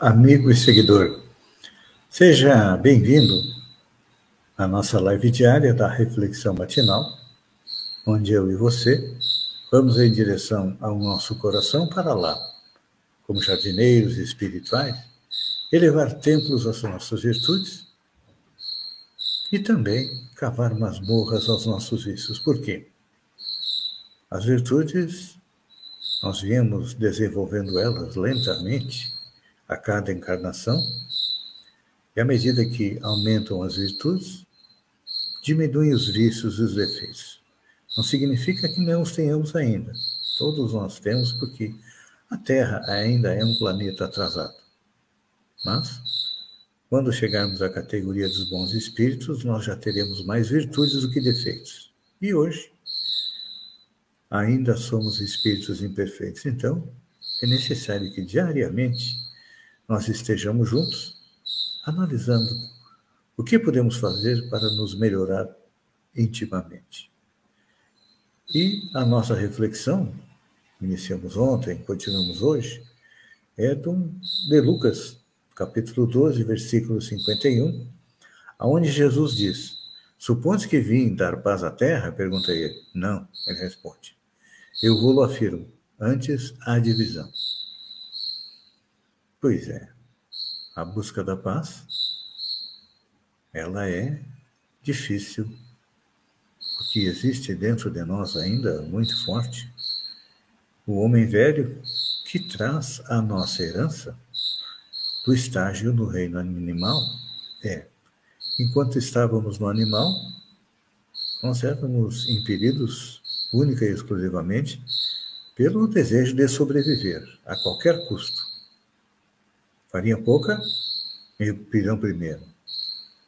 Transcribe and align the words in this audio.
amigo 0.00 0.50
e 0.50 0.56
seguidor. 0.56 1.20
Seja 2.08 2.74
bem-vindo 2.78 3.34
à 4.56 4.66
nossa 4.66 4.98
live 4.98 5.30
diária 5.30 5.74
da 5.74 5.90
Reflexão 5.90 6.54
Matinal, 6.54 7.18
onde 8.06 8.32
eu 8.32 8.50
e 8.50 8.56
você 8.56 9.14
vamos 9.70 9.98
em 9.98 10.10
direção 10.10 10.74
ao 10.80 10.98
nosso 10.98 11.34
coração 11.34 11.86
para 11.86 12.14
lá, 12.14 12.34
como 13.26 13.42
jardineiros 13.42 14.16
espirituais, 14.16 14.96
elevar 15.70 16.14
templos 16.14 16.66
às 16.66 16.82
nossas 16.82 17.20
virtudes 17.20 17.84
e 19.52 19.58
também 19.58 20.26
cavar 20.34 20.74
masmorras 20.74 21.46
aos 21.46 21.66
nossos 21.66 22.04
vícios. 22.04 22.38
Por 22.38 22.58
quê? 22.62 22.88
As 24.30 24.46
virtudes 24.46 25.36
nós 26.22 26.40
viemos 26.40 26.94
desenvolvendo 26.94 27.78
elas 27.78 28.16
lentamente 28.16 29.19
a 29.70 29.76
cada 29.76 30.12
encarnação, 30.12 30.84
e 32.16 32.20
à 32.20 32.24
medida 32.24 32.64
que 32.64 32.98
aumentam 33.02 33.62
as 33.62 33.76
virtudes, 33.76 34.44
diminuem 35.44 35.94
os 35.94 36.08
vícios 36.08 36.58
e 36.58 36.62
os 36.62 36.74
defeitos. 36.74 37.40
Não 37.96 38.02
significa 38.02 38.68
que 38.68 38.80
não 38.80 39.02
os 39.02 39.12
tenhamos 39.12 39.54
ainda. 39.54 39.92
Todos 40.36 40.72
nós 40.72 40.98
temos, 40.98 41.32
porque 41.34 41.72
a 42.28 42.36
Terra 42.36 42.82
ainda 42.88 43.32
é 43.32 43.44
um 43.44 43.54
planeta 43.54 44.06
atrasado. 44.06 44.56
Mas, 45.64 46.00
quando 46.88 47.12
chegarmos 47.12 47.62
à 47.62 47.70
categoria 47.70 48.28
dos 48.28 48.50
bons 48.50 48.72
espíritos, 48.72 49.44
nós 49.44 49.64
já 49.64 49.76
teremos 49.76 50.24
mais 50.24 50.48
virtudes 50.48 51.02
do 51.02 51.12
que 51.12 51.20
defeitos. 51.20 51.92
E 52.20 52.34
hoje, 52.34 52.72
ainda 54.28 54.76
somos 54.76 55.20
espíritos 55.20 55.80
imperfeitos. 55.80 56.44
Então, 56.44 56.92
é 57.40 57.46
necessário 57.46 58.12
que 58.12 58.20
diariamente 58.20 59.29
nós 59.90 60.08
estejamos 60.08 60.70
juntos, 60.70 61.16
analisando 61.84 62.54
o 63.36 63.42
que 63.42 63.58
podemos 63.58 63.96
fazer 63.96 64.48
para 64.48 64.70
nos 64.70 64.94
melhorar 64.94 65.48
intimamente. 66.16 67.10
E 68.54 68.88
a 68.94 69.04
nossa 69.04 69.34
reflexão, 69.34 70.14
iniciamos 70.80 71.36
ontem, 71.36 71.78
continuamos 71.78 72.40
hoje, 72.40 72.84
é 73.58 73.74
de 73.74 74.60
Lucas, 74.60 75.16
capítulo 75.56 76.06
12, 76.06 76.44
versículo 76.44 77.02
51, 77.02 77.84
aonde 78.60 78.92
Jesus 78.92 79.34
diz: 79.34 79.76
Supõe 80.16 80.68
que 80.68 80.78
vim 80.78 81.16
dar 81.16 81.42
paz 81.42 81.64
à 81.64 81.70
terra? 81.70 82.12
Pergunta 82.12 82.52
ele. 82.52 82.80
Não, 82.94 83.26
ele 83.44 83.58
responde. 83.58 84.16
Eu 84.80 85.00
vou-lo 85.00 85.24
afirmo, 85.24 85.66
antes 85.98 86.54
a 86.60 86.78
divisão. 86.78 87.28
Pois 89.40 89.70
é, 89.70 89.88
a 90.76 90.84
busca 90.84 91.24
da 91.24 91.34
paz, 91.34 91.86
ela 93.54 93.88
é 93.88 94.22
difícil, 94.82 95.50
porque 96.76 97.00
existe 97.00 97.54
dentro 97.54 97.90
de 97.90 98.04
nós 98.04 98.36
ainda 98.36 98.82
muito 98.82 99.24
forte 99.24 99.66
o 100.86 101.00
homem 101.00 101.26
velho 101.26 101.80
que 102.26 102.38
traz 102.38 103.00
a 103.06 103.22
nossa 103.22 103.62
herança 103.62 104.14
do 105.24 105.32
estágio 105.32 105.94
no 105.94 106.04
reino 106.04 106.38
animal. 106.38 107.00
É, 107.64 107.86
enquanto 108.58 108.98
estávamos 108.98 109.58
no 109.58 109.68
animal, 109.68 110.12
nós 111.42 111.64
éramos 111.64 112.28
impedidos 112.28 113.22
única 113.54 113.86
e 113.86 113.92
exclusivamente 113.92 114.84
pelo 115.54 115.88
desejo 115.88 116.36
de 116.36 116.46
sobreviver 116.46 117.26
a 117.46 117.56
qualquer 117.56 118.06
custo. 118.06 118.49
Farinha 119.90 120.16
pouca 120.16 120.60
e 121.38 121.52
pirão 121.52 121.98
primeiro. 121.98 122.42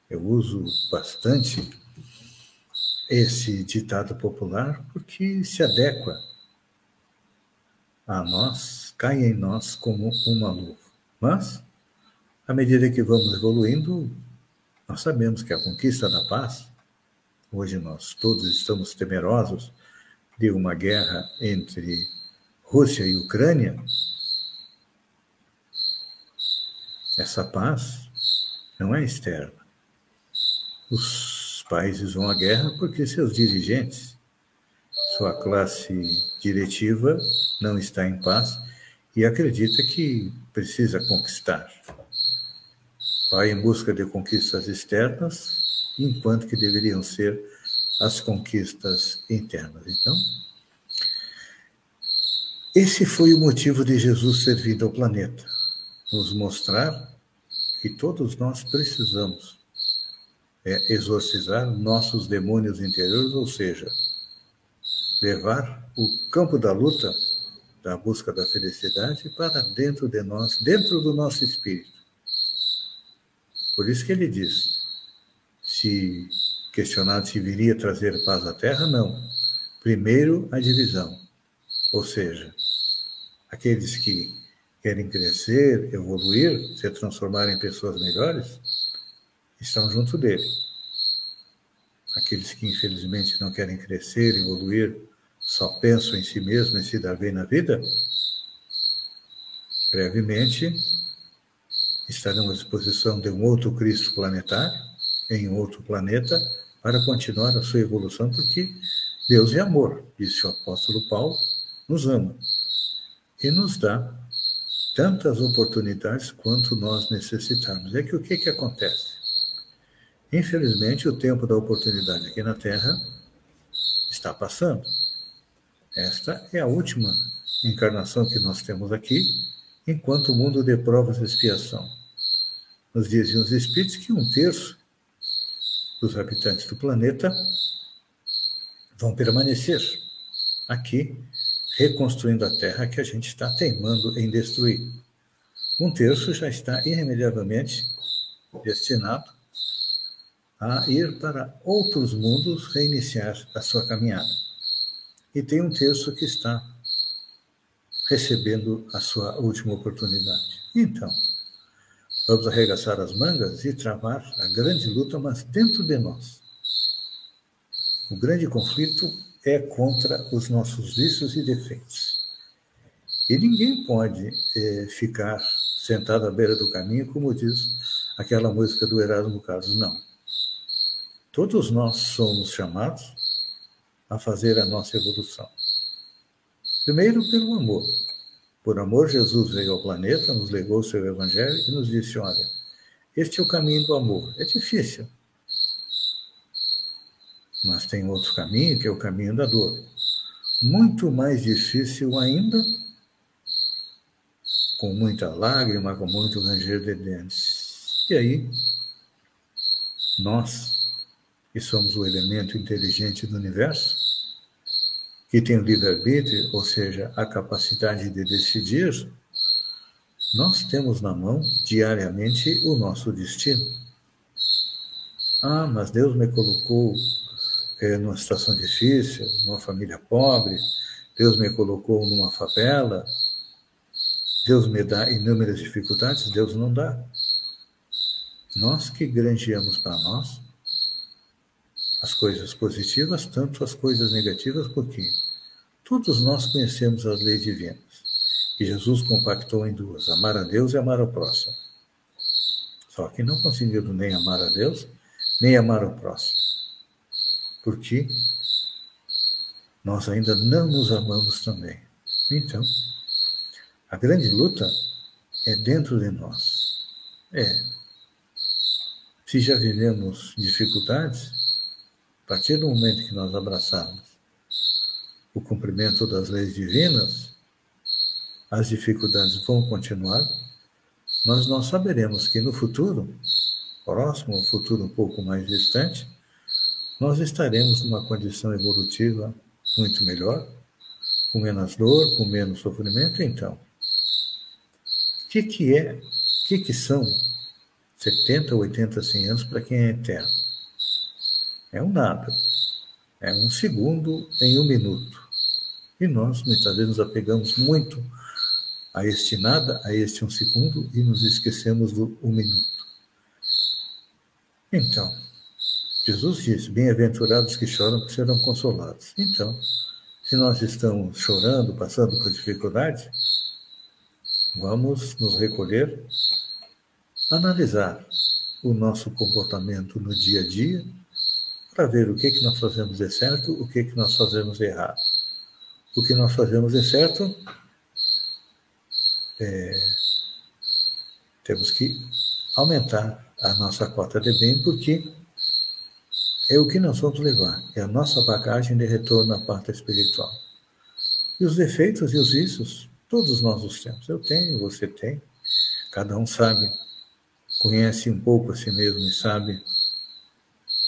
Eu 0.09 0.25
uso 0.25 0.65
bastante 0.91 1.69
esse 3.11 3.65
ditado 3.65 4.15
popular 4.15 4.84
porque 4.93 5.43
se 5.45 5.62
adequa 5.62 6.17
a 8.06 8.22
nós, 8.22 8.95
cai 8.97 9.25
em 9.25 9.34
nós 9.34 9.75
como 9.75 10.11
uma 10.27 10.51
luva. 10.51 10.78
Mas, 11.21 11.62
à 12.47 12.55
medida 12.55 12.91
que 12.91 13.03
vamos 13.03 13.34
evoluindo, 13.34 14.11
nós 14.89 15.01
sabemos 15.01 15.43
que 15.43 15.53
a 15.53 15.59
conquista 15.59 16.09
da 16.09 16.25
paz, 16.27 16.69
hoje 17.51 17.78
nós 17.78 18.15
todos 18.15 18.47
estamos 18.47 18.95
temerosos 18.95 19.72
de 20.39 20.51
uma 20.51 20.75
guerra 20.75 21.28
entre 21.41 22.06
Rússia 22.62 23.05
e 23.05 23.17
Ucrânia, 23.17 23.83
essa 27.19 27.45
paz 27.45 28.09
não 28.78 28.95
é 28.95 29.05
externa. 29.05 29.53
Os 30.91 31.65
países 31.69 32.15
vão 32.15 32.28
à 32.28 32.34
guerra 32.34 32.71
porque 32.78 33.06
seus 33.06 33.34
dirigentes, 33.34 34.17
sua 35.17 35.43
classe 35.43 36.03
diretiva 36.41 37.19
não 37.61 37.78
está 37.78 38.06
em 38.09 38.21
paz 38.21 38.59
e 39.15 39.25
acredita 39.25 39.83
que 39.83 40.33
precisa 40.53 41.01
conquistar. 41.06 41.71
Vai 43.31 43.51
em 43.51 43.61
busca 43.61 43.93
de 43.93 44.05
conquistas 44.06 44.69
externas, 44.69 45.93
enquanto 45.99 46.47
que 46.47 46.56
deveriam 46.56 47.03
ser 47.03 47.43
as 48.01 48.21
conquistas 48.21 49.22
internas. 49.28 49.84
Então, 49.87 50.15
esse 52.75 53.05
foi 53.05 53.34
o 53.34 53.39
motivo 53.39 53.84
de 53.84 53.99
Jesus 53.99 54.45
ter 54.45 54.56
vindo 54.56 54.87
ao 54.87 54.91
planeta 54.91 55.52
nos 56.12 56.33
mostrar 56.33 57.12
que 57.81 57.91
todos 57.91 58.37
nós 58.37 58.62
precisamos 58.65 59.59
é, 60.65 60.93
exorcizar 60.93 61.67
nossos 61.71 62.27
demônios 62.27 62.81
interiores, 62.81 63.33
ou 63.33 63.47
seja, 63.47 63.91
levar 65.22 65.91
o 65.97 66.31
campo 66.31 66.59
da 66.59 66.72
luta, 66.72 67.12
da 67.83 67.97
busca 67.97 68.33
da 68.33 68.47
felicidade, 68.47 69.28
para 69.31 69.61
dentro 69.75 70.09
de 70.09 70.22
nós, 70.22 70.61
dentro 70.61 71.01
do 71.01 71.15
nosso 71.15 71.45
espírito. 71.45 71.91
Por 73.75 73.89
isso 73.89 74.05
que 74.06 74.12
ele 74.12 74.28
diz: 74.28 74.83
se 75.62 76.28
questionado 76.72 77.27
se 77.27 77.41
viria 77.41 77.77
trazer 77.77 78.25
paz 78.25 78.47
à 78.47 78.55
terra, 78.55 78.87
não. 78.87 79.21
Primeiro, 79.83 80.49
a 80.53 80.61
divisão. 80.61 81.19
Ou 81.93 82.05
seja, 82.05 82.55
aqueles 83.51 83.97
que 83.97 84.41
querem 84.82 85.09
crescer, 85.09 85.94
evoluir, 85.94 86.76
se 86.76 86.91
transformar 86.91 87.48
em 87.48 87.59
pessoas 87.59 88.00
melhores, 88.03 88.59
estão 89.60 89.88
junto 89.91 90.19
dele. 90.19 90.44
Aqueles 92.16 92.53
que 92.53 92.66
infelizmente 92.66 93.41
não 93.41 93.53
querem 93.53 93.78
crescer, 93.78 94.34
evoluir, 94.34 94.97
só 95.39 95.68
pensam 95.80 96.16
em 96.16 96.22
si 96.22 96.41
mesmo 96.41 96.78
e 96.78 96.84
se 96.84 96.98
dar 96.98 97.16
bem 97.16 97.33
na 97.33 97.45
vida, 97.45 97.80
brevemente 99.92 100.74
estarão 102.09 102.51
à 102.51 102.53
disposição 102.53 103.21
de 103.21 103.30
um 103.30 103.45
outro 103.45 103.74
Cristo 103.74 104.15
planetário, 104.15 104.78
em 105.30 105.48
outro 105.48 105.83
planeta, 105.83 106.39
para 106.83 107.03
continuar 107.04 107.57
a 107.57 107.62
sua 107.62 107.80
evolução, 107.80 108.30
porque 108.30 108.74
Deus 109.28 109.54
é 109.54 109.60
amor, 109.60 110.04
disse 110.18 110.45
o 110.47 110.51
apóstolo 110.51 111.09
Paulo, 111.09 111.36
nos 111.89 112.07
ama 112.07 112.36
e 113.42 113.51
nos 113.51 113.77
dá 113.78 114.22
tantas 114.94 115.41
oportunidades 115.41 116.30
quanto 116.30 116.77
nós 116.77 117.10
necessitarmos. 117.10 117.94
É 117.94 118.03
que 118.03 118.15
o 118.15 118.22
que, 118.22 118.36
que 118.36 118.50
acontece? 118.50 119.12
Infelizmente, 120.33 121.09
o 121.09 121.18
tempo 121.18 121.47
da 121.47 121.56
oportunidade 121.56 122.28
aqui 122.28 122.42
na 122.42 122.54
Terra 122.54 122.94
está 124.10 124.33
passando. 124.33 124.83
Esta 125.97 126.48
é 126.53 126.60
a 126.60 126.66
última 126.66 127.12
encarnação 127.65 128.28
que 128.28 128.39
nós 128.39 128.62
temos 128.62 128.92
aqui, 128.92 129.22
enquanto 129.86 130.33
o 130.33 130.34
mundo 130.34 130.62
de 130.62 130.77
provas 130.77 131.18
e 131.18 131.24
expiação. 131.24 131.86
Nos 132.95 133.09
dizem 133.09 133.41
os 133.41 133.53
Espíritos 133.53 133.97
que 133.97 134.12
um 134.12 134.30
terço 134.30 134.78
dos 136.00 136.16
habitantes 136.16 136.66
do 136.66 136.77
planeta 136.77 137.33
vão 138.98 139.15
permanecer 139.15 139.80
aqui, 140.68 141.22
reconstruindo 141.77 142.45
a 142.45 142.51
Terra 142.59 142.86
que 142.86 143.01
a 143.01 143.04
gente 143.04 143.28
está 143.28 143.51
teimando 143.57 144.19
em 144.19 144.30
destruir. 144.30 144.80
Um 145.80 145.92
terço 145.92 146.33
já 146.34 146.48
está 146.48 146.86
irremediavelmente 146.86 147.84
destinado 148.65 149.24
a 150.60 150.84
ir 150.89 151.19
para 151.19 151.59
outros 151.65 152.15
mundos 152.15 152.72
reiniciar 152.74 153.36
a 153.54 153.60
sua 153.60 153.86
caminhada. 153.86 154.28
E 155.34 155.42
tem 155.42 155.60
um 155.60 155.72
terço 155.72 156.15
que 156.15 156.24
está 156.24 156.63
recebendo 158.09 158.86
a 158.92 159.01
sua 159.01 159.41
última 159.41 159.72
oportunidade. 159.74 160.60
Então, 160.77 161.10
vamos 162.28 162.47
arregaçar 162.47 163.01
as 163.01 163.16
mangas 163.16 163.65
e 163.65 163.72
travar 163.72 164.22
a 164.39 164.47
grande 164.48 164.89
luta, 164.91 165.19
mas 165.19 165.42
dentro 165.42 165.83
de 165.83 165.98
nós. 165.98 166.41
O 168.10 168.16
grande 168.16 168.47
conflito 168.47 169.10
é 169.44 169.59
contra 169.59 170.22
os 170.33 170.48
nossos 170.48 170.97
vícios 170.97 171.36
e 171.36 171.42
defeitos. 171.42 172.22
E 173.28 173.39
ninguém 173.39 173.84
pode 173.84 174.30
é, 174.56 174.86
ficar 174.89 175.41
sentado 175.78 176.27
à 176.27 176.30
beira 176.30 176.54
do 176.56 176.71
caminho, 176.71 177.12
como 177.12 177.34
diz 177.34 177.77
aquela 178.18 178.53
música 178.53 178.86
do 178.86 179.00
Erasmo 179.00 179.41
Carlos. 179.41 179.77
Não. 179.77 180.00
Todos 181.33 181.71
nós 181.71 181.97
somos 181.97 182.50
chamados 182.50 183.15
a 184.09 184.18
fazer 184.18 184.59
a 184.59 184.66
nossa 184.66 184.97
evolução. 184.97 185.48
Primeiro, 186.84 187.22
pelo 187.30 187.54
amor. 187.54 187.84
Por 188.62 188.78
amor, 188.78 189.09
Jesus 189.09 189.53
veio 189.53 189.72
ao 189.72 189.83
planeta, 189.83 190.34
nos 190.34 190.50
legou 190.50 190.80
o 190.80 190.84
seu 190.84 191.04
evangelho 191.04 191.56
e 191.68 191.71
nos 191.71 191.88
disse: 191.88 192.18
Olha, 192.18 192.47
este 193.16 193.41
é 193.41 193.42
o 193.42 193.48
caminho 193.48 193.86
do 193.86 193.95
amor. 193.95 194.34
É 194.38 194.45
difícil. 194.45 195.06
Mas 197.64 197.86
tem 197.86 198.09
outro 198.09 198.34
caminho, 198.34 198.78
que 198.78 198.86
é 198.86 198.91
o 198.91 198.98
caminho 198.98 199.36
da 199.36 199.47
dor. 199.47 199.78
Muito 200.62 201.10
mais 201.10 201.42
difícil 201.42 202.18
ainda, 202.18 202.59
com 204.78 204.92
muita 204.94 205.28
lágrima, 205.28 205.94
com 205.94 206.06
muito 206.06 206.41
ranger 206.41 206.80
de 206.80 206.94
dentes. 206.94 208.06
E 208.10 208.14
aí, 208.14 208.50
nós, 210.18 210.92
que 211.53 211.60
somos 211.60 211.97
o 211.97 212.04
elemento 212.04 212.59
inteligente 212.59 213.26
do 213.26 213.36
universo, 213.36 213.97
que 215.30 215.41
tem 215.41 215.56
o 215.56 215.62
livre-arbítrio, 215.62 216.50
ou 216.53 216.64
seja, 216.64 217.12
a 217.16 217.24
capacidade 217.24 218.10
de 218.10 218.24
decidir, 218.24 219.09
nós 220.34 220.64
temos 220.64 221.00
na 221.00 221.14
mão 221.14 221.41
diariamente 221.64 222.60
o 222.64 222.76
nosso 222.76 223.12
destino. 223.12 223.64
Ah, 225.42 225.66
mas 225.66 225.91
Deus 225.91 226.16
me 226.16 226.28
colocou 226.28 226.94
é, 227.83 227.99
numa 227.99 228.17
situação 228.17 228.57
difícil, 228.57 229.27
numa 229.45 229.59
família 229.59 229.99
pobre, 229.99 230.57
Deus 231.19 231.37
me 231.37 231.51
colocou 231.51 232.07
numa 232.07 232.31
favela, 232.31 233.05
Deus 234.47 234.69
me 234.69 234.84
dá 234.84 235.11
inúmeras 235.11 235.59
dificuldades, 235.59 236.31
Deus 236.31 236.55
não 236.55 236.73
dá. 236.73 237.05
Nós 238.55 238.89
que 238.89 239.05
granjeamos 239.05 239.79
para 239.79 239.99
nós 239.99 240.41
as 242.03 242.15
coisas 242.15 242.55
positivas, 242.55 243.27
tanto 243.27 243.65
as 243.65 243.75
coisas 243.75 244.13
negativas, 244.13 244.69
porque 244.69 245.03
todos 245.84 246.23
nós 246.23 246.47
conhecemos 246.47 247.05
as 247.05 247.21
leis 247.21 247.43
divinas. 247.43 247.81
E 248.61 248.65
Jesus 248.65 249.03
compactou 249.03 249.67
em 249.67 249.75
duas: 249.75 250.09
amar 250.09 250.37
a 250.37 250.45
Deus 250.45 250.73
e 250.73 250.79
amar 250.79 251.01
ao 251.01 251.09
próximo. 251.09 251.53
Só 252.91 253.09
que 253.09 253.25
não 253.25 253.43
conseguiu 253.43 253.83
nem 253.93 254.15
amar 254.15 254.41
a 254.41 254.51
Deus, 254.51 254.87
nem 255.41 255.57
amar 255.57 255.83
ao 255.83 255.97
próximo. 255.97 256.51
Porque 257.62 258.09
nós 259.85 260.09
ainda 260.09 260.35
não 260.37 260.66
nos 260.66 260.92
amamos 260.92 261.44
também. 261.44 261.80
Então, 262.30 262.62
a 263.90 263.97
grande 263.97 264.28
luta 264.30 264.70
é 265.47 265.56
dentro 265.56 265.99
de 265.99 266.11
nós. 266.11 266.87
É. 267.32 267.64
Se 269.26 269.40
já 269.40 269.56
vivemos 269.56 270.35
dificuldades, 270.37 271.30
a 272.25 272.28
partir 272.28 272.59
do 272.59 272.68
momento 272.68 273.06
que 273.06 273.14
nós 273.14 273.35
abraçarmos 273.35 274.02
o 275.35 275.40
cumprimento 275.40 276.06
das 276.06 276.28
leis 276.28 276.54
divinas, 276.54 277.30
as 278.50 278.68
dificuldades 278.68 279.44
vão 279.47 279.66
continuar, 279.68 280.23
mas 281.25 281.47
nós 281.47 281.66
saberemos 281.66 282.28
que 282.28 282.40
no 282.40 282.52
futuro, 282.52 283.14
próximo, 283.85 284.38
um 284.38 284.44
futuro 284.44 284.85
um 284.85 284.88
pouco 284.88 285.23
mais 285.23 285.47
distante, 285.47 286.06
nós 287.02 287.19
estaremos 287.19 287.83
numa 287.83 288.07
condição 288.07 288.54
evolutiva 288.54 289.35
muito 289.76 290.04
melhor, 290.04 290.47
com 291.33 291.40
menos 291.40 291.75
dor, 291.75 292.16
com 292.16 292.25
menos 292.26 292.61
sofrimento. 292.61 293.21
Então, 293.21 293.59
o 295.25 295.28
que, 295.28 295.43
que 295.43 295.76
é, 295.76 295.95
o 295.95 296.47
que, 296.47 296.59
que 296.59 296.73
são 296.73 297.04
70, 297.99 298.54
80, 298.54 299.02
100 299.02 299.31
anos 299.31 299.43
para 299.43 299.61
quem 299.61 299.78
é 299.78 299.90
eterno? 299.90 300.28
É 301.73 301.83
um 301.83 301.93
nada. 301.93 302.33
É 303.21 303.33
um 303.33 303.50
segundo 303.50 304.31
em 304.40 304.61
um 304.61 304.64
minuto. 304.64 305.21
E 306.00 306.07
nós, 306.07 306.45
muitas 306.45 306.76
vezes, 306.76 306.97
nos 306.97 307.00
apegamos 307.00 307.57
muito 307.57 308.00
a 308.95 309.05
este 309.05 309.37
nada, 309.38 309.81
a 309.85 309.93
este 309.93 310.25
um 310.25 310.31
segundo, 310.31 310.88
e 310.95 311.02
nos 311.02 311.25
esquecemos 311.25 311.90
do 311.90 312.16
um 312.23 312.31
minuto. 312.31 312.87
Então, 314.73 315.12
Jesus 316.04 316.43
disse: 316.43 316.71
Bem-aventurados 316.71 317.57
que 317.57 317.66
choram, 317.66 318.00
porque 318.00 318.14
serão 318.14 318.38
consolados. 318.40 319.14
Então, 319.16 319.59
se 320.23 320.37
nós 320.37 320.61
estamos 320.62 321.19
chorando, 321.19 321.75
passando 321.75 322.19
por 322.19 322.33
dificuldade, 322.33 323.09
vamos 324.57 325.16
nos 325.19 325.38
recolher, 325.38 326.04
analisar 327.31 328.04
o 328.62 328.75
nosso 328.75 329.11
comportamento 329.12 330.00
no 330.00 330.14
dia 330.14 330.40
a 330.40 330.49
dia 330.49 330.85
para 331.75 331.87
ver 331.87 332.11
o 332.11 332.16
que, 332.16 332.31
que 332.31 332.43
nós 332.43 332.59
fazemos 332.59 332.99
de 332.99 333.11
certo, 333.11 333.52
o 333.52 333.66
que, 333.69 333.85
que 333.85 333.97
nós 333.97 334.16
fazemos 334.16 334.59
de 334.59 334.64
errado. 334.64 334.99
O 335.97 336.02
que 336.05 336.14
nós 336.14 336.35
fazemos 336.35 336.73
de 336.73 336.83
certo, 336.83 337.35
é, 339.40 339.73
temos 341.45 341.71
que 341.71 341.97
aumentar 342.57 343.35
a 343.40 343.55
nossa 343.55 343.87
cota 343.87 344.21
de 344.21 344.33
bem, 344.38 344.62
porque 344.62 345.12
é 346.52 346.59
o 346.59 346.66
que 346.69 346.78
nós 346.78 347.00
vamos 347.00 347.19
levar, 347.19 347.62
é 347.75 347.81
a 347.81 347.87
nossa 347.87 348.21
bagagem 348.26 348.76
de 348.76 348.85
retorno 348.85 349.35
à 349.35 349.40
parte 349.40 349.71
espiritual. 349.71 350.31
E 351.41 351.47
os 351.47 351.57
defeitos 351.57 352.12
e 352.12 352.19
os 352.19 352.33
vícios, 352.33 352.91
todos 353.09 353.41
nós 353.41 353.65
os 353.65 353.83
temos. 353.83 354.07
Eu 354.07 354.19
tenho, 354.19 354.59
você 354.59 354.87
tem, 354.87 355.23
cada 355.91 356.15
um 356.17 356.26
sabe, 356.26 356.71
conhece 357.62 358.11
um 358.11 358.21
pouco 358.21 358.53
a 358.53 358.57
si 358.57 358.71
mesmo 358.71 359.00
e 359.00 359.11
sabe 359.11 359.62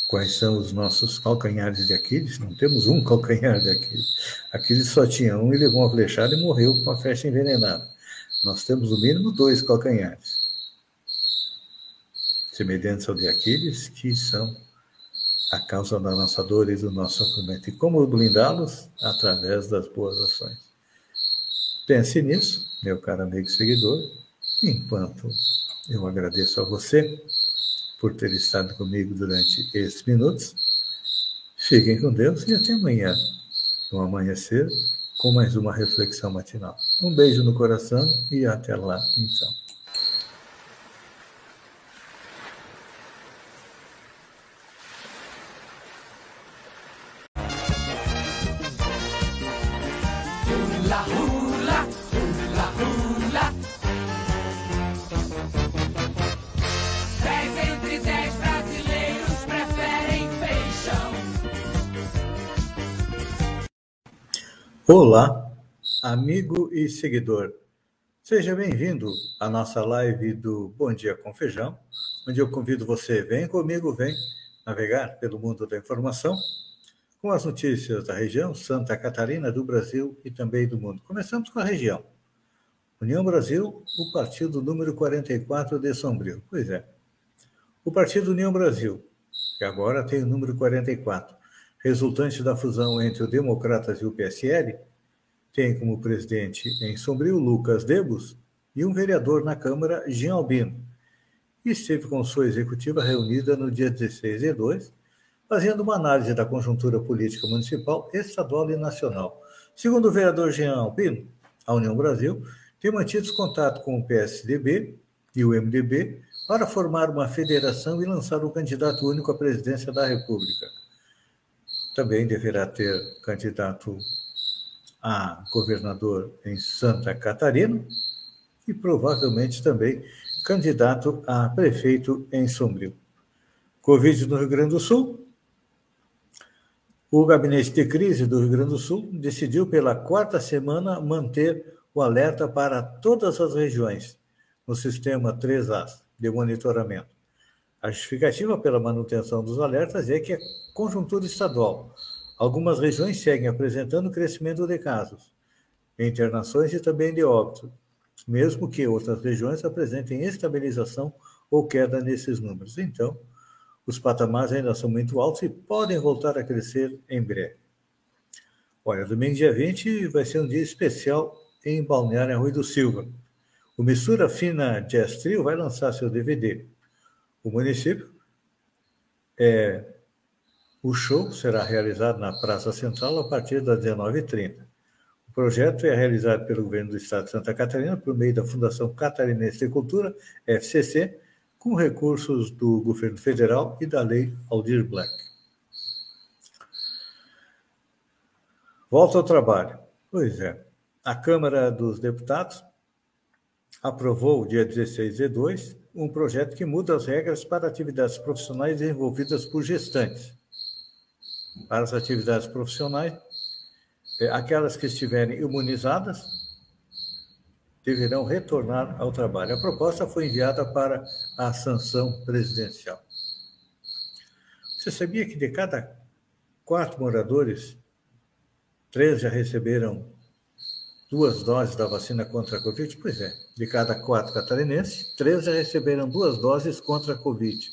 quais 0.08 0.36
são 0.36 0.58
os 0.58 0.70
nossos 0.70 1.18
calcanhares 1.18 1.86
de 1.86 1.94
Aquiles. 1.94 2.38
Não 2.38 2.54
temos 2.54 2.86
um 2.86 3.02
calcanhar 3.02 3.58
de 3.58 3.70
Aquiles. 3.70 4.16
Aquiles 4.52 4.88
só 4.88 5.06
tinha 5.06 5.38
um 5.38 5.54
e 5.54 5.56
levou 5.56 5.80
uma 5.80 5.90
flechada 5.90 6.34
e 6.34 6.42
morreu 6.42 6.84
com 6.84 6.90
a 6.90 7.00
flecha 7.00 7.26
envenenada. 7.26 7.88
Nós 8.44 8.64
temos 8.64 8.90
no 8.90 9.00
mínimo 9.00 9.32
dois 9.32 9.62
calcanhares, 9.62 10.44
semelhantes 12.52 13.08
ao 13.08 13.14
de 13.14 13.26
Aquiles, 13.28 13.88
que 13.88 14.14
são 14.14 14.54
a 15.52 15.60
causa 15.60 16.00
da 16.00 16.10
nossa 16.10 16.42
dor 16.42 16.70
e 16.70 16.76
do 16.76 16.90
nosso 16.90 17.24
sofrimento. 17.24 17.68
E 17.68 17.72
como 17.72 18.06
blindá-los? 18.06 18.88
Através 19.02 19.68
das 19.68 19.88
boas 19.88 20.18
ações. 20.18 20.58
Pense 21.86 22.22
nisso, 22.22 22.66
meu 22.82 22.98
caro 22.98 23.22
amigo 23.22 23.48
seguidor, 23.48 23.98
enquanto 24.62 25.28
eu 25.90 26.06
agradeço 26.06 26.60
a 26.60 26.64
você 26.64 27.22
por 28.00 28.14
ter 28.16 28.32
estado 28.32 28.74
comigo 28.74 29.14
durante 29.14 29.68
esses 29.74 30.02
minutos. 30.04 30.54
Fiquem 31.56 32.00
com 32.00 32.12
Deus 32.12 32.46
e 32.48 32.54
até 32.54 32.72
amanhã, 32.72 33.14
no 33.92 34.00
amanhecer, 34.00 34.68
com 35.18 35.32
mais 35.32 35.56
uma 35.56 35.74
reflexão 35.74 36.30
matinal. 36.30 36.76
Um 37.02 37.14
beijo 37.14 37.42
no 37.42 37.54
coração 37.54 38.06
e 38.30 38.44
até 38.44 38.74
lá, 38.76 38.98
então. 39.16 39.63
Olá, 64.96 65.50
amigo 66.04 66.72
e 66.72 66.88
seguidor. 66.88 67.52
Seja 68.22 68.54
bem-vindo 68.54 69.10
à 69.40 69.50
nossa 69.50 69.84
live 69.84 70.34
do 70.34 70.68
Bom 70.68 70.94
Dia 70.94 71.16
com 71.16 71.34
Feijão, 71.34 71.76
onde 72.28 72.38
eu 72.38 72.48
convido 72.48 72.86
você, 72.86 73.20
vem 73.20 73.48
comigo, 73.48 73.92
vem 73.92 74.14
navegar 74.64 75.18
pelo 75.18 75.36
mundo 75.36 75.66
da 75.66 75.76
informação 75.76 76.36
com 77.20 77.32
as 77.32 77.44
notícias 77.44 78.04
da 78.04 78.14
região 78.14 78.54
Santa 78.54 78.96
Catarina, 78.96 79.50
do 79.50 79.64
Brasil 79.64 80.16
e 80.24 80.30
também 80.30 80.68
do 80.68 80.78
mundo. 80.78 81.02
Começamos 81.02 81.50
com 81.50 81.58
a 81.58 81.64
região, 81.64 82.04
União 83.00 83.24
Brasil, 83.24 83.82
o 83.98 84.12
partido 84.12 84.62
número 84.62 84.94
44 84.94 85.76
de 85.76 85.92
Sombrio. 85.92 86.40
Pois 86.48 86.70
é. 86.70 86.86
O 87.84 87.90
Partido 87.90 88.30
União 88.30 88.52
Brasil, 88.52 89.04
que 89.58 89.64
agora 89.64 90.06
tem 90.06 90.22
o 90.22 90.26
número 90.26 90.54
44, 90.54 91.34
resultante 91.84 92.42
da 92.42 92.56
fusão 92.56 93.00
entre 93.02 93.22
o 93.22 93.26
Democratas 93.26 94.00
e 94.00 94.06
o 94.06 94.12
PSL, 94.12 94.78
tem 95.52 95.78
como 95.78 96.00
presidente 96.00 96.66
em 96.82 96.96
Sombrio 96.96 97.38
Lucas 97.38 97.84
Debus 97.84 98.38
e 98.74 98.84
um 98.86 98.92
vereador 98.94 99.44
na 99.44 99.54
Câmara, 99.54 100.02
Jean 100.08 100.34
Albino. 100.34 100.82
E 101.62 101.70
esteve 101.70 102.08
com 102.08 102.24
sua 102.24 102.46
executiva 102.46 103.04
reunida 103.04 103.54
no 103.54 103.70
dia 103.70 103.90
16 103.90 104.40
de 104.40 104.52
2, 104.54 104.92
fazendo 105.46 105.82
uma 105.82 105.96
análise 105.96 106.32
da 106.34 106.46
conjuntura 106.46 106.98
política 106.98 107.46
municipal, 107.46 108.08
estadual 108.14 108.70
e 108.70 108.76
nacional. 108.76 109.42
Segundo 109.76 110.08
o 110.08 110.10
vereador 110.10 110.50
Jean 110.52 110.74
Albino, 110.74 111.28
a 111.66 111.74
União 111.74 111.94
Brasil 111.94 112.42
tem 112.80 112.90
mantido 112.90 113.32
contato 113.34 113.84
com 113.84 113.98
o 113.98 114.06
PSDB 114.06 114.98
e 115.36 115.44
o 115.44 115.50
MDB 115.50 116.22
para 116.48 116.66
formar 116.66 117.10
uma 117.10 117.28
federação 117.28 118.02
e 118.02 118.06
lançar 118.06 118.42
um 118.42 118.50
candidato 118.50 119.06
único 119.06 119.30
à 119.30 119.36
presidência 119.36 119.92
da 119.92 120.06
República. 120.06 120.83
Também 121.94 122.26
deverá 122.26 122.66
ter 122.66 123.20
candidato 123.22 123.98
a 125.00 125.44
governador 125.52 126.32
em 126.44 126.56
Santa 126.56 127.14
Catarina 127.14 127.84
e 128.66 128.72
provavelmente 128.72 129.62
também 129.62 130.02
candidato 130.44 131.22
a 131.26 131.48
prefeito 131.48 132.26
em 132.32 132.48
Sombrio. 132.48 132.96
Covid 133.80 134.26
no 134.26 134.36
Rio 134.36 134.48
Grande 134.48 134.70
do 134.70 134.80
Sul. 134.80 135.28
O 137.10 137.24
Gabinete 137.26 137.70
de 137.70 137.84
Crise 137.86 138.26
do 138.26 138.40
Rio 138.40 138.48
Grande 138.48 138.70
do 138.70 138.78
Sul 138.78 139.10
decidiu 139.12 139.66
pela 139.66 139.94
quarta 139.94 140.40
semana 140.40 141.00
manter 141.00 141.74
o 141.94 142.02
alerta 142.02 142.48
para 142.48 142.82
todas 142.82 143.40
as 143.40 143.54
regiões 143.54 144.18
no 144.66 144.74
sistema 144.74 145.32
3A 145.38 145.86
de 146.18 146.30
monitoramento. 146.30 147.13
A 147.84 147.90
justificativa 147.90 148.56
pela 148.56 148.80
manutenção 148.80 149.44
dos 149.44 149.60
alertas 149.60 150.08
é 150.08 150.18
que 150.18 150.32
é 150.32 150.38
conjuntura 150.72 151.26
estadual. 151.26 151.94
Algumas 152.38 152.78
regiões 152.78 153.20
seguem 153.20 153.46
apresentando 153.46 154.10
crescimento 154.10 154.66
de 154.66 154.78
casos, 154.78 155.30
internações 155.98 156.72
e 156.72 156.80
também 156.80 157.12
de 157.12 157.22
óbito, 157.22 157.70
mesmo 158.26 158.70
que 158.70 158.86
outras 158.86 159.22
regiões 159.22 159.62
apresentem 159.66 160.22
estabilização 160.22 161.12
ou 161.50 161.66
queda 161.66 162.00
nesses 162.00 162.40
números. 162.40 162.78
Então, 162.78 163.18
os 163.86 163.98
patamares 163.98 164.52
ainda 164.52 164.74
são 164.74 164.88
muito 164.88 165.20
altos 165.20 165.42
e 165.42 165.50
podem 165.50 165.98
voltar 165.98 166.38
a 166.38 166.42
crescer 166.42 166.98
em 167.06 167.20
breve. 167.20 167.58
Olha, 168.82 169.04
domingo 169.04 169.34
dia 169.34 169.52
20 169.52 170.08
vai 170.08 170.24
ser 170.24 170.40
um 170.40 170.48
dia 170.48 170.62
especial 170.62 171.38
em 171.62 171.84
Balneário 171.84 172.38
Rui 172.38 172.50
do 172.50 172.64
Silva. 172.64 173.06
O 173.76 173.82
Mistura 173.82 174.26
Fina 174.30 174.80
Jazz 174.80 175.18
Trio 175.18 175.42
vai 175.44 175.54
lançar 175.54 175.92
seu 175.92 176.08
DVD. 176.08 176.72
O 177.44 177.50
município 177.50 178.10
é, 179.38 179.84
o 180.82 180.94
show 180.94 181.30
será 181.30 181.62
realizado 181.62 182.18
na 182.18 182.32
Praça 182.40 182.72
Central 182.72 183.18
a 183.18 183.28
partir 183.28 183.60
das 183.60 183.84
19h30. 183.84 184.64
O 185.28 185.32
projeto 185.32 185.84
é 185.86 185.94
realizado 185.94 186.46
pelo 186.46 186.64
governo 186.64 186.92
do 186.92 186.96
Estado 186.96 187.24
de 187.24 187.32
Santa 187.32 187.52
Catarina 187.52 187.98
por 187.98 188.16
meio 188.16 188.34
da 188.34 188.44
Fundação 188.44 188.94
Catarinense 188.94 189.58
de 189.58 189.68
Cultura, 189.68 190.14
FCC, 190.46 191.20
com 191.58 191.74
recursos 191.74 192.50
do 192.50 192.80
governo 192.80 193.18
federal 193.18 193.76
e 193.78 193.84
da 193.84 194.00
lei 194.00 194.32
Aldir 194.50 194.82
Black. 194.82 195.12
Volta 198.90 199.18
ao 199.18 199.24
trabalho. 199.24 199.78
Pois 200.10 200.40
é. 200.40 200.64
A 201.04 201.14
Câmara 201.14 201.70
dos 201.70 201.98
Deputados 201.98 202.64
aprovou, 203.84 204.46
dia 204.46 204.64
16 204.64 205.16
de 205.16 205.28
2, 205.28 205.76
um 205.94 206.08
projeto 206.08 206.56
que 206.56 206.64
muda 206.64 206.96
as 206.96 207.04
regras 207.04 207.44
para 207.44 207.68
atividades 207.68 208.16
profissionais 208.16 208.78
desenvolvidas 208.78 209.44
por 209.44 209.62
gestantes. 209.62 210.32
Para 211.68 211.84
as 211.84 211.92
atividades 211.92 212.46
profissionais, 212.46 213.12
é, 214.22 214.30
aquelas 214.30 214.74
que 214.74 214.86
estiverem 214.86 215.38
imunizadas 215.38 216.24
deverão 217.84 218.24
retornar 218.24 218.98
ao 218.98 219.12
trabalho. 219.12 219.54
A 219.54 219.60
proposta 219.60 220.06
foi 220.06 220.28
enviada 220.28 220.64
para 220.72 221.04
a 221.36 221.52
sanção 221.52 222.24
presidencial. 222.24 222.98
Você 224.78 224.90
sabia 224.90 225.26
que 225.26 225.36
de 225.36 225.50
cada 225.50 225.94
quatro 226.64 226.98
moradores, 226.98 227.76
três 228.90 229.20
já 229.20 229.28
receberam 229.28 230.13
duas 231.14 231.44
doses 231.44 231.76
da 231.76 231.86
vacina 231.86 232.24
contra 232.24 232.58
a 232.58 232.60
Covid? 232.60 232.96
Pois 232.96 233.20
é, 233.20 233.32
de 233.56 233.68
cada 233.68 233.94
quatro 233.94 234.34
catarinenses, 234.34 235.14
três 235.14 235.44
já 235.44 235.52
receberam 235.52 236.08
duas 236.08 236.38
doses 236.38 236.80
contra 236.80 237.14
a 237.14 237.16
Covid. 237.16 237.70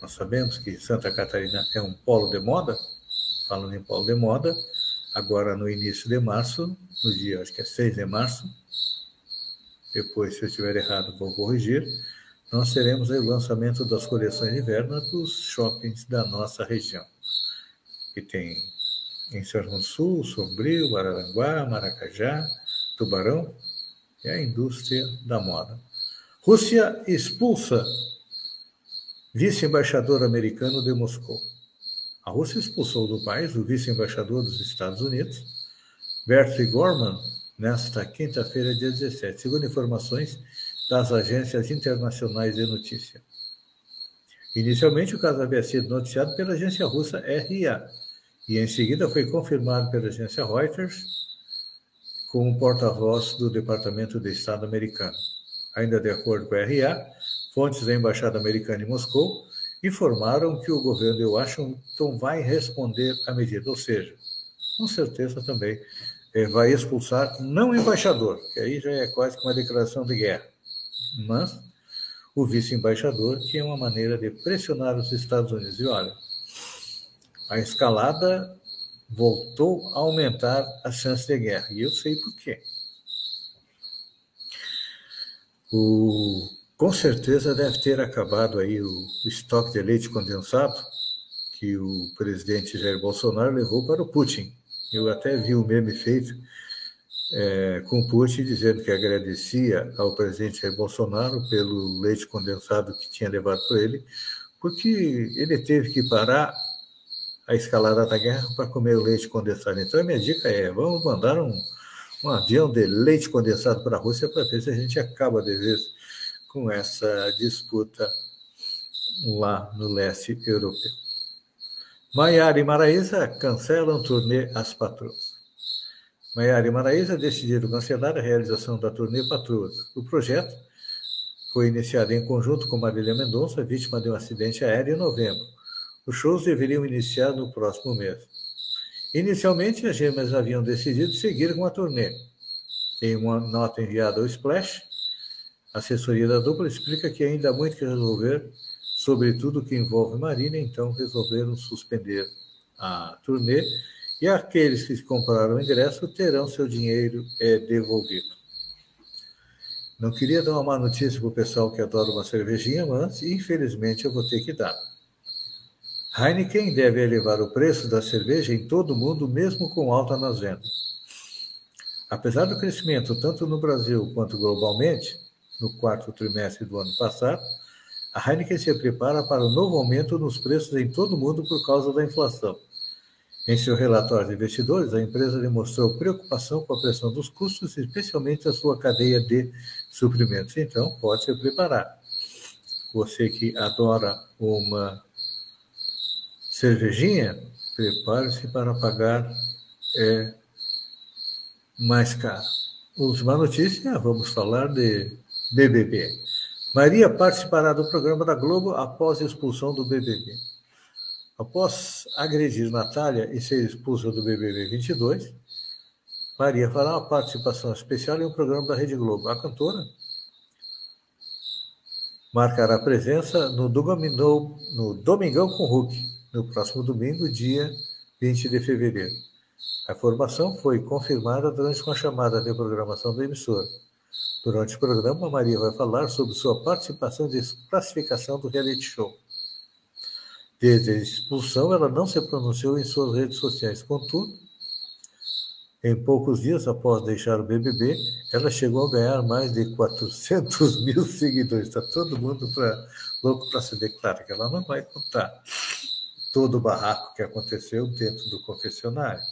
Nós 0.00 0.12
sabemos 0.12 0.58
que 0.58 0.78
Santa 0.78 1.12
Catarina 1.12 1.66
é 1.74 1.82
um 1.82 1.92
polo 1.92 2.30
de 2.30 2.38
moda, 2.38 2.78
falando 3.48 3.74
em 3.74 3.82
polo 3.82 4.06
de 4.06 4.14
moda, 4.14 4.54
agora 5.14 5.56
no 5.56 5.68
início 5.68 6.08
de 6.08 6.18
março, 6.18 6.76
no 7.04 7.12
dia, 7.14 7.40
acho 7.42 7.52
que 7.52 7.60
é 7.60 7.64
6 7.64 7.96
de 7.96 8.06
março, 8.06 8.44
depois, 9.96 10.36
se 10.36 10.42
eu 10.42 10.48
estiver 10.48 10.76
errado, 10.76 11.16
vou 11.18 11.34
corrigir, 11.34 11.82
nós 12.52 12.72
teremos 12.72 13.10
o 13.10 13.24
lançamento 13.24 13.84
das 13.84 14.06
coleções 14.06 14.52
de 14.52 14.60
inverno 14.60 15.00
dos 15.10 15.32
shoppings 15.48 16.04
da 16.04 16.24
nossa 16.26 16.64
região, 16.64 17.04
que 18.14 18.22
tem 18.22 18.56
em 19.32 19.42
São 19.42 19.82
Sul, 19.82 20.24
Sombrio, 20.24 20.96
Araranguá, 20.96 21.66
Maracajá, 21.66 22.46
Tubarão, 22.96 23.52
é 24.24 24.34
a 24.34 24.42
indústria 24.42 25.04
da 25.26 25.40
moda. 25.40 25.78
Rússia 26.42 27.02
expulsa 27.08 27.84
vice-embaixador 29.34 30.22
americano 30.22 30.82
de 30.82 30.92
Moscou. 30.92 31.38
A 32.24 32.30
Rússia 32.30 32.58
expulsou 32.58 33.08
do 33.08 33.24
país 33.24 33.54
o 33.56 33.64
vice-embaixador 33.64 34.42
dos 34.42 34.60
Estados 34.60 35.00
Unidos, 35.00 35.42
Bertie 36.26 36.66
Gorman, 36.66 37.16
nesta 37.58 38.04
quinta-feira, 38.04 38.74
dia 38.74 38.90
17, 38.90 39.40
segundo 39.40 39.66
informações 39.66 40.38
das 40.88 41.12
agências 41.12 41.70
internacionais 41.70 42.54
de 42.54 42.66
notícia. 42.66 43.22
Inicialmente, 44.54 45.14
o 45.14 45.18
caso 45.18 45.42
havia 45.42 45.62
sido 45.62 45.88
noticiado 45.88 46.34
pela 46.36 46.54
agência 46.54 46.86
russa 46.86 47.18
RIA 47.20 47.86
e, 48.48 48.58
em 48.58 48.66
seguida, 48.66 49.08
foi 49.08 49.26
confirmado 49.26 49.90
pela 49.90 50.08
agência 50.08 50.46
Reuters 50.46 51.04
com 52.30 52.50
o 52.50 52.58
porta-voz 52.58 53.34
do 53.34 53.50
Departamento 53.50 54.18
de 54.18 54.30
Estado 54.32 54.66
americano. 54.66 55.16
Ainda 55.74 56.00
de 56.00 56.10
acordo 56.10 56.46
com 56.46 56.54
a 56.54 56.64
RIA, 56.64 57.06
fontes 57.54 57.84
da 57.84 57.94
Embaixada 57.94 58.38
Americana 58.38 58.82
em 58.82 58.88
Moscou 58.88 59.46
informaram 59.82 60.60
que 60.60 60.72
o 60.72 60.82
governo 60.82 61.18
de 61.18 61.24
Washington 61.24 62.18
vai 62.18 62.40
responder 62.40 63.14
à 63.26 63.34
medida, 63.34 63.68
ou 63.68 63.76
seja, 63.76 64.14
com 64.78 64.86
certeza 64.86 65.44
também 65.44 65.80
é, 66.34 66.46
vai 66.48 66.72
expulsar 66.72 67.40
não 67.40 67.70
o 67.70 67.76
embaixador, 67.76 68.40
que 68.52 68.60
aí 68.60 68.80
já 68.80 68.90
é 68.90 69.06
quase 69.08 69.36
que 69.36 69.42
uma 69.44 69.54
declaração 69.54 70.04
de 70.04 70.16
guerra, 70.16 70.44
mas 71.26 71.58
o 72.34 72.46
vice-embaixador, 72.46 73.38
é 73.54 73.62
uma 73.62 73.78
maneira 73.78 74.18
de 74.18 74.30
pressionar 74.30 74.94
os 74.96 75.10
Estados 75.10 75.50
Unidos. 75.52 75.80
E 75.80 75.86
olha, 75.86 76.12
a 77.48 77.58
escalada 77.58 78.54
voltou 79.08 79.88
a 79.94 80.00
aumentar 80.00 80.62
a 80.84 80.92
chance 80.92 81.26
de 81.26 81.38
guerra, 81.38 81.68
e 81.70 81.80
eu 81.80 81.90
sei 81.90 82.14
por 82.16 82.36
quê. 82.36 82.60
O 85.72 86.50
com 86.76 86.92
certeza 86.92 87.54
deve 87.54 87.80
ter 87.80 87.98
acabado 87.98 88.58
aí 88.58 88.82
o, 88.82 88.86
o 88.86 89.28
estoque 89.28 89.72
de 89.72 89.80
leite 89.80 90.10
condensado 90.10 90.74
que 91.58 91.74
o 91.78 92.14
presidente 92.18 92.76
Jair 92.76 93.00
Bolsonaro 93.00 93.54
levou 93.54 93.86
para 93.86 94.02
o 94.02 94.12
Putin. 94.12 94.52
Eu 94.92 95.08
até 95.08 95.38
vi 95.38 95.54
o 95.54 95.64
um 95.64 95.66
meme 95.66 95.94
feito 95.94 96.34
é, 97.32 97.82
com 97.88 98.06
Putin 98.06 98.44
dizendo 98.44 98.82
que 98.82 98.90
agradecia 98.90 99.92
ao 99.98 100.14
presidente 100.14 100.62
Jair 100.62 100.76
Bolsonaro 100.76 101.42
pelo 101.48 102.00
leite 102.00 102.26
condensado 102.26 102.96
que 102.96 103.10
tinha 103.10 103.28
levado 103.28 103.60
para 103.68 103.82
ele, 103.82 104.04
porque 104.60 104.88
ele 105.36 105.58
teve 105.58 105.90
que 105.92 106.08
parar 106.08 106.54
a 107.46 107.54
escalada 107.54 108.06
da 108.06 108.18
guerra 108.18 108.46
para 108.56 108.66
comer 108.66 108.96
o 108.96 109.02
leite 109.02 109.28
condensado. 109.28 109.80
Então, 109.80 110.00
a 110.00 110.04
minha 110.04 110.18
dica 110.18 110.48
é: 110.48 110.70
vamos 110.70 111.04
mandar 111.04 111.40
um, 111.40 111.52
um 112.24 112.30
avião 112.30 112.70
de 112.70 112.86
leite 112.86 113.28
condensado 113.28 113.82
para 113.84 113.96
a 113.96 114.00
Rússia 114.00 114.28
para 114.28 114.44
ver 114.44 114.62
se 114.62 114.70
a 114.70 114.74
gente 114.74 114.98
acaba 114.98 115.42
de 115.42 115.56
vez 115.56 115.80
com 116.52 116.70
essa 116.70 117.30
disputa 117.38 118.08
lá 119.38 119.70
no 119.76 119.88
leste 119.92 120.38
europeu. 120.46 120.90
Maiara 122.14 122.58
e 122.58 122.64
Maraísa 122.64 123.28
cancelam 123.28 124.02
turnê 124.02 124.50
As 124.54 124.72
Patroas. 124.72 125.25
Maiara 126.36 126.68
e 126.68 126.70
Maraísa 126.70 127.16
decidiram 127.16 127.70
cancelar 127.70 128.14
a 128.14 128.20
realização 128.20 128.78
da 128.78 128.90
turnê 128.90 129.26
Patroas. 129.26 129.74
O 129.96 130.04
projeto 130.04 130.54
foi 131.50 131.68
iniciado 131.68 132.12
em 132.12 132.26
conjunto 132.26 132.68
com 132.68 132.76
Marília 132.76 133.14
Mendonça, 133.14 133.64
vítima 133.64 134.02
de 134.02 134.10
um 134.10 134.14
acidente 134.14 134.62
aéreo 134.62 134.96
em 134.96 134.98
novembro. 134.98 135.42
Os 136.06 136.14
shows 136.14 136.44
deveriam 136.44 136.84
iniciar 136.84 137.32
no 137.32 137.50
próximo 137.54 137.94
mês. 137.94 138.18
Inicialmente, 139.14 139.86
as 139.86 139.96
gêmeas 139.96 140.34
haviam 140.34 140.62
decidido 140.62 141.14
seguir 141.14 141.54
com 141.54 141.64
a 141.64 141.70
turnê. 141.70 142.12
Em 143.00 143.16
uma 143.16 143.40
nota 143.40 143.80
enviada 143.80 144.20
ao 144.20 144.26
Splash, 144.26 144.82
a 145.74 145.78
assessoria 145.78 146.28
da 146.28 146.38
dupla 146.38 146.68
explica 146.68 147.08
que 147.08 147.24
ainda 147.24 147.48
há 147.48 147.52
muito 147.54 147.78
que 147.78 147.84
resolver 147.86 148.46
sobre 148.98 149.38
tudo 149.38 149.64
que 149.64 149.74
envolve 149.74 150.20
Marina, 150.20 150.58
então 150.58 150.92
resolveram 150.92 151.56
suspender 151.56 152.26
a 152.78 153.18
turnê 153.24 153.62
e 154.20 154.28
aqueles 154.28 154.86
que 154.86 155.02
compraram 155.02 155.56
o 155.56 155.60
ingresso 155.60 156.08
terão 156.08 156.48
seu 156.48 156.66
dinheiro 156.66 157.24
é, 157.40 157.58
devolvido. 157.58 158.36
Não 159.98 160.10
queria 160.10 160.42
dar 160.42 160.52
uma 160.52 160.62
má 160.62 160.78
notícia 160.78 161.18
para 161.18 161.28
o 161.28 161.32
pessoal 161.32 161.72
que 161.72 161.80
adora 161.80 162.10
uma 162.10 162.24
cervejinha, 162.24 162.84
mas 162.84 163.22
infelizmente 163.22 164.04
eu 164.04 164.12
vou 164.12 164.28
ter 164.28 164.40
que 164.44 164.52
dar. 164.52 164.74
Heineken 166.18 166.74
deve 166.74 167.02
elevar 167.02 167.40
o 167.40 167.52
preço 167.52 167.88
da 167.88 168.00
cerveja 168.00 168.52
em 168.52 168.66
todo 168.66 168.94
o 168.94 168.96
mundo, 168.96 169.28
mesmo 169.28 169.68
com 169.70 169.92
alta 169.92 170.16
nas 170.16 170.38
vendas. 170.38 170.86
Apesar 172.08 172.44
do 172.44 172.58
crescimento 172.58 173.18
tanto 173.20 173.46
no 173.46 173.60
Brasil 173.60 174.12
quanto 174.14 174.38
globalmente, 174.38 175.14
no 175.60 175.76
quarto 175.78 176.12
trimestre 176.12 176.64
do 176.66 176.78
ano 176.78 176.94
passado, 176.98 177.42
a 178.14 178.30
Heineken 178.30 178.56
se 178.56 178.72
prepara 178.78 179.22
para 179.24 179.44
um 179.44 179.50
novo 179.50 179.76
aumento 179.76 180.18
nos 180.18 180.38
preços 180.38 180.74
em 180.74 180.90
todo 180.90 181.16
o 181.16 181.18
mundo 181.18 181.42
por 181.46 181.64
causa 181.66 181.92
da 181.92 182.04
inflação. 182.04 182.56
Em 183.46 183.56
seu 183.56 183.76
relatório 183.76 184.26
de 184.26 184.34
investidores, 184.34 184.92
a 184.92 185.00
empresa 185.00 185.40
demonstrou 185.40 185.96
preocupação 185.96 186.62
com 186.62 186.74
a 186.74 186.80
pressão 186.80 187.12
dos 187.12 187.28
custos, 187.28 187.76
especialmente 187.76 188.48
a 188.48 188.52
sua 188.52 188.76
cadeia 188.76 189.20
de 189.20 189.52
suprimentos. 189.88 190.56
Então, 190.56 190.98
pode 191.00 191.24
se 191.24 191.38
preparar. 191.38 191.86
Você 192.92 193.28
que 193.28 193.56
adora 193.56 194.18
uma 194.40 195.00
cervejinha, 196.50 197.38
prepare-se 197.76 198.48
para 198.48 198.74
pagar 198.80 199.32
é, 199.96 200.34
mais 201.78 202.14
caro. 202.14 202.42
Última 202.96 203.36
notícia, 203.36 203.96
vamos 203.98 204.30
falar 204.30 204.68
de 204.68 205.16
BBB. 205.52 206.08
Maria 206.74 207.08
participará 207.08 207.72
do 207.72 207.88
programa 207.90 208.24
da 208.24 208.34
Globo 208.34 208.72
após 208.72 209.20
a 209.20 209.24
expulsão 209.24 209.72
do 209.72 209.84
BBB. 209.84 210.34
Após 211.38 212.04
agredir 212.16 212.70
Natália 212.70 213.30
e 213.30 213.42
ser 213.42 213.62
expulsa 213.62 214.10
do 214.10 214.24
BBB 214.24 214.70
22, 214.70 215.34
Maria 216.38 216.70
fará 216.70 216.96
uma 216.96 217.10
participação 217.10 217.74
especial 217.74 218.18
em 218.22 218.24
um 218.24 218.32
programa 218.32 218.66
da 218.66 218.74
Rede 218.74 218.96
Globo. 218.96 219.28
A 219.28 219.42
cantora 219.42 219.78
marcará 222.32 222.78
presença 222.78 223.50
no, 223.50 223.68
Domingão, 223.68 224.56
no 224.76 224.94
Domingão 225.02 225.46
com 225.48 225.66
Hulk, 225.66 225.94
no 226.32 226.50
próximo 226.54 226.82
domingo, 226.82 227.30
dia 227.30 227.70
20 228.18 228.48
de 228.48 228.60
fevereiro. 228.60 229.14
A 229.88 229.92
informação 229.92 230.56
foi 230.56 230.82
confirmada 230.84 231.50
durante 231.50 231.82
uma 231.82 231.94
chamada 231.94 232.40
de 232.42 232.54
programação 232.54 233.14
da 233.14 233.24
emissora. 233.24 233.66
Durante 234.42 234.74
o 234.74 234.78
programa, 234.80 235.28
Maria 235.28 235.58
vai 235.58 235.74
falar 235.74 236.08
sobre 236.08 236.34
sua 236.34 236.64
participação 236.64 237.28
de 237.28 237.42
classificação 237.68 238.40
do 238.40 238.48
reality 238.48 238.80
show. 238.80 239.25
Desde 240.66 240.90
a 240.90 240.94
expulsão, 240.94 241.72
ela 241.72 241.88
não 241.88 242.08
se 242.08 242.20
pronunciou 242.22 242.76
em 242.76 242.82
suas 242.82 243.16
redes 243.16 243.36
sociais. 243.36 243.84
Contudo, 243.84 244.36
em 245.84 245.94
poucos 246.02 246.40
dias 246.40 246.66
após 246.66 247.04
deixar 247.04 247.38
o 247.38 247.44
BBB, 247.44 247.96
ela 248.32 248.50
chegou 248.50 248.88
a 248.88 248.90
ganhar 248.90 249.22
mais 249.22 249.52
de 249.52 249.76
400 249.76 250.82
mil 250.84 251.06
seguidores. 251.06 251.68
Está 251.68 251.80
todo 251.80 252.18
mundo 252.18 252.52
pra, 252.52 252.84
louco 253.22 253.48
para 253.52 253.62
saber. 253.62 253.90
Claro 254.00 254.26
que 254.26 254.32
ela 254.32 254.50
não 254.50 254.64
vai 254.64 254.82
contar 254.82 255.32
todo 256.32 256.56
o 256.56 256.60
barraco 256.60 257.14
que 257.14 257.22
aconteceu 257.22 257.86
dentro 257.86 258.28
do 258.28 258.42
confessionário. 258.42 259.22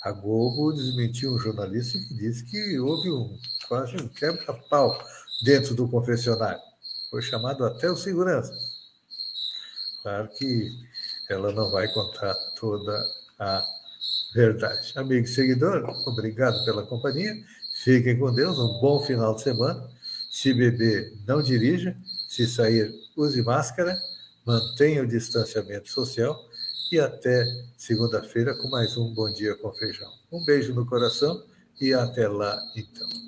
A 0.00 0.12
Globo 0.12 0.72
desmentiu 0.72 1.34
um 1.34 1.38
jornalista 1.38 1.98
que 1.98 2.14
disse 2.14 2.42
que 2.46 2.78
houve 2.78 3.10
um 3.10 3.38
quase 3.68 3.96
um 3.96 4.08
quebra-pau 4.08 4.98
dentro 5.44 5.74
do 5.74 5.86
confessionário. 5.90 6.62
Foi 7.10 7.20
chamado 7.20 7.66
até 7.66 7.90
o 7.90 7.96
segurança. 7.98 8.73
Claro 10.04 10.28
que 10.36 10.70
ela 11.30 11.50
não 11.50 11.70
vai 11.70 11.90
contar 11.94 12.34
toda 12.60 12.94
a 13.38 13.64
verdade. 14.34 14.92
Amigo 14.96 15.24
e 15.24 15.26
seguidor, 15.26 15.82
obrigado 16.06 16.62
pela 16.66 16.84
companhia. 16.84 17.34
Fiquem 17.82 18.18
com 18.18 18.30
Deus, 18.30 18.58
um 18.58 18.80
bom 18.82 19.00
final 19.00 19.34
de 19.34 19.40
semana. 19.40 19.88
Se 20.30 20.52
beber, 20.52 21.10
não 21.26 21.42
dirija. 21.42 21.96
Se 22.28 22.46
sair, 22.46 22.94
use 23.16 23.40
máscara. 23.40 23.98
Mantenha 24.44 25.02
o 25.02 25.06
distanciamento 25.06 25.90
social. 25.90 26.38
E 26.92 27.00
até 27.00 27.42
segunda-feira 27.78 28.54
com 28.56 28.68
mais 28.68 28.98
um 28.98 29.14
Bom 29.14 29.32
Dia 29.32 29.54
com 29.56 29.72
Feijão. 29.72 30.12
Um 30.30 30.44
beijo 30.44 30.74
no 30.74 30.84
coração 30.84 31.42
e 31.80 31.94
até 31.94 32.28
lá, 32.28 32.60
então. 32.76 33.23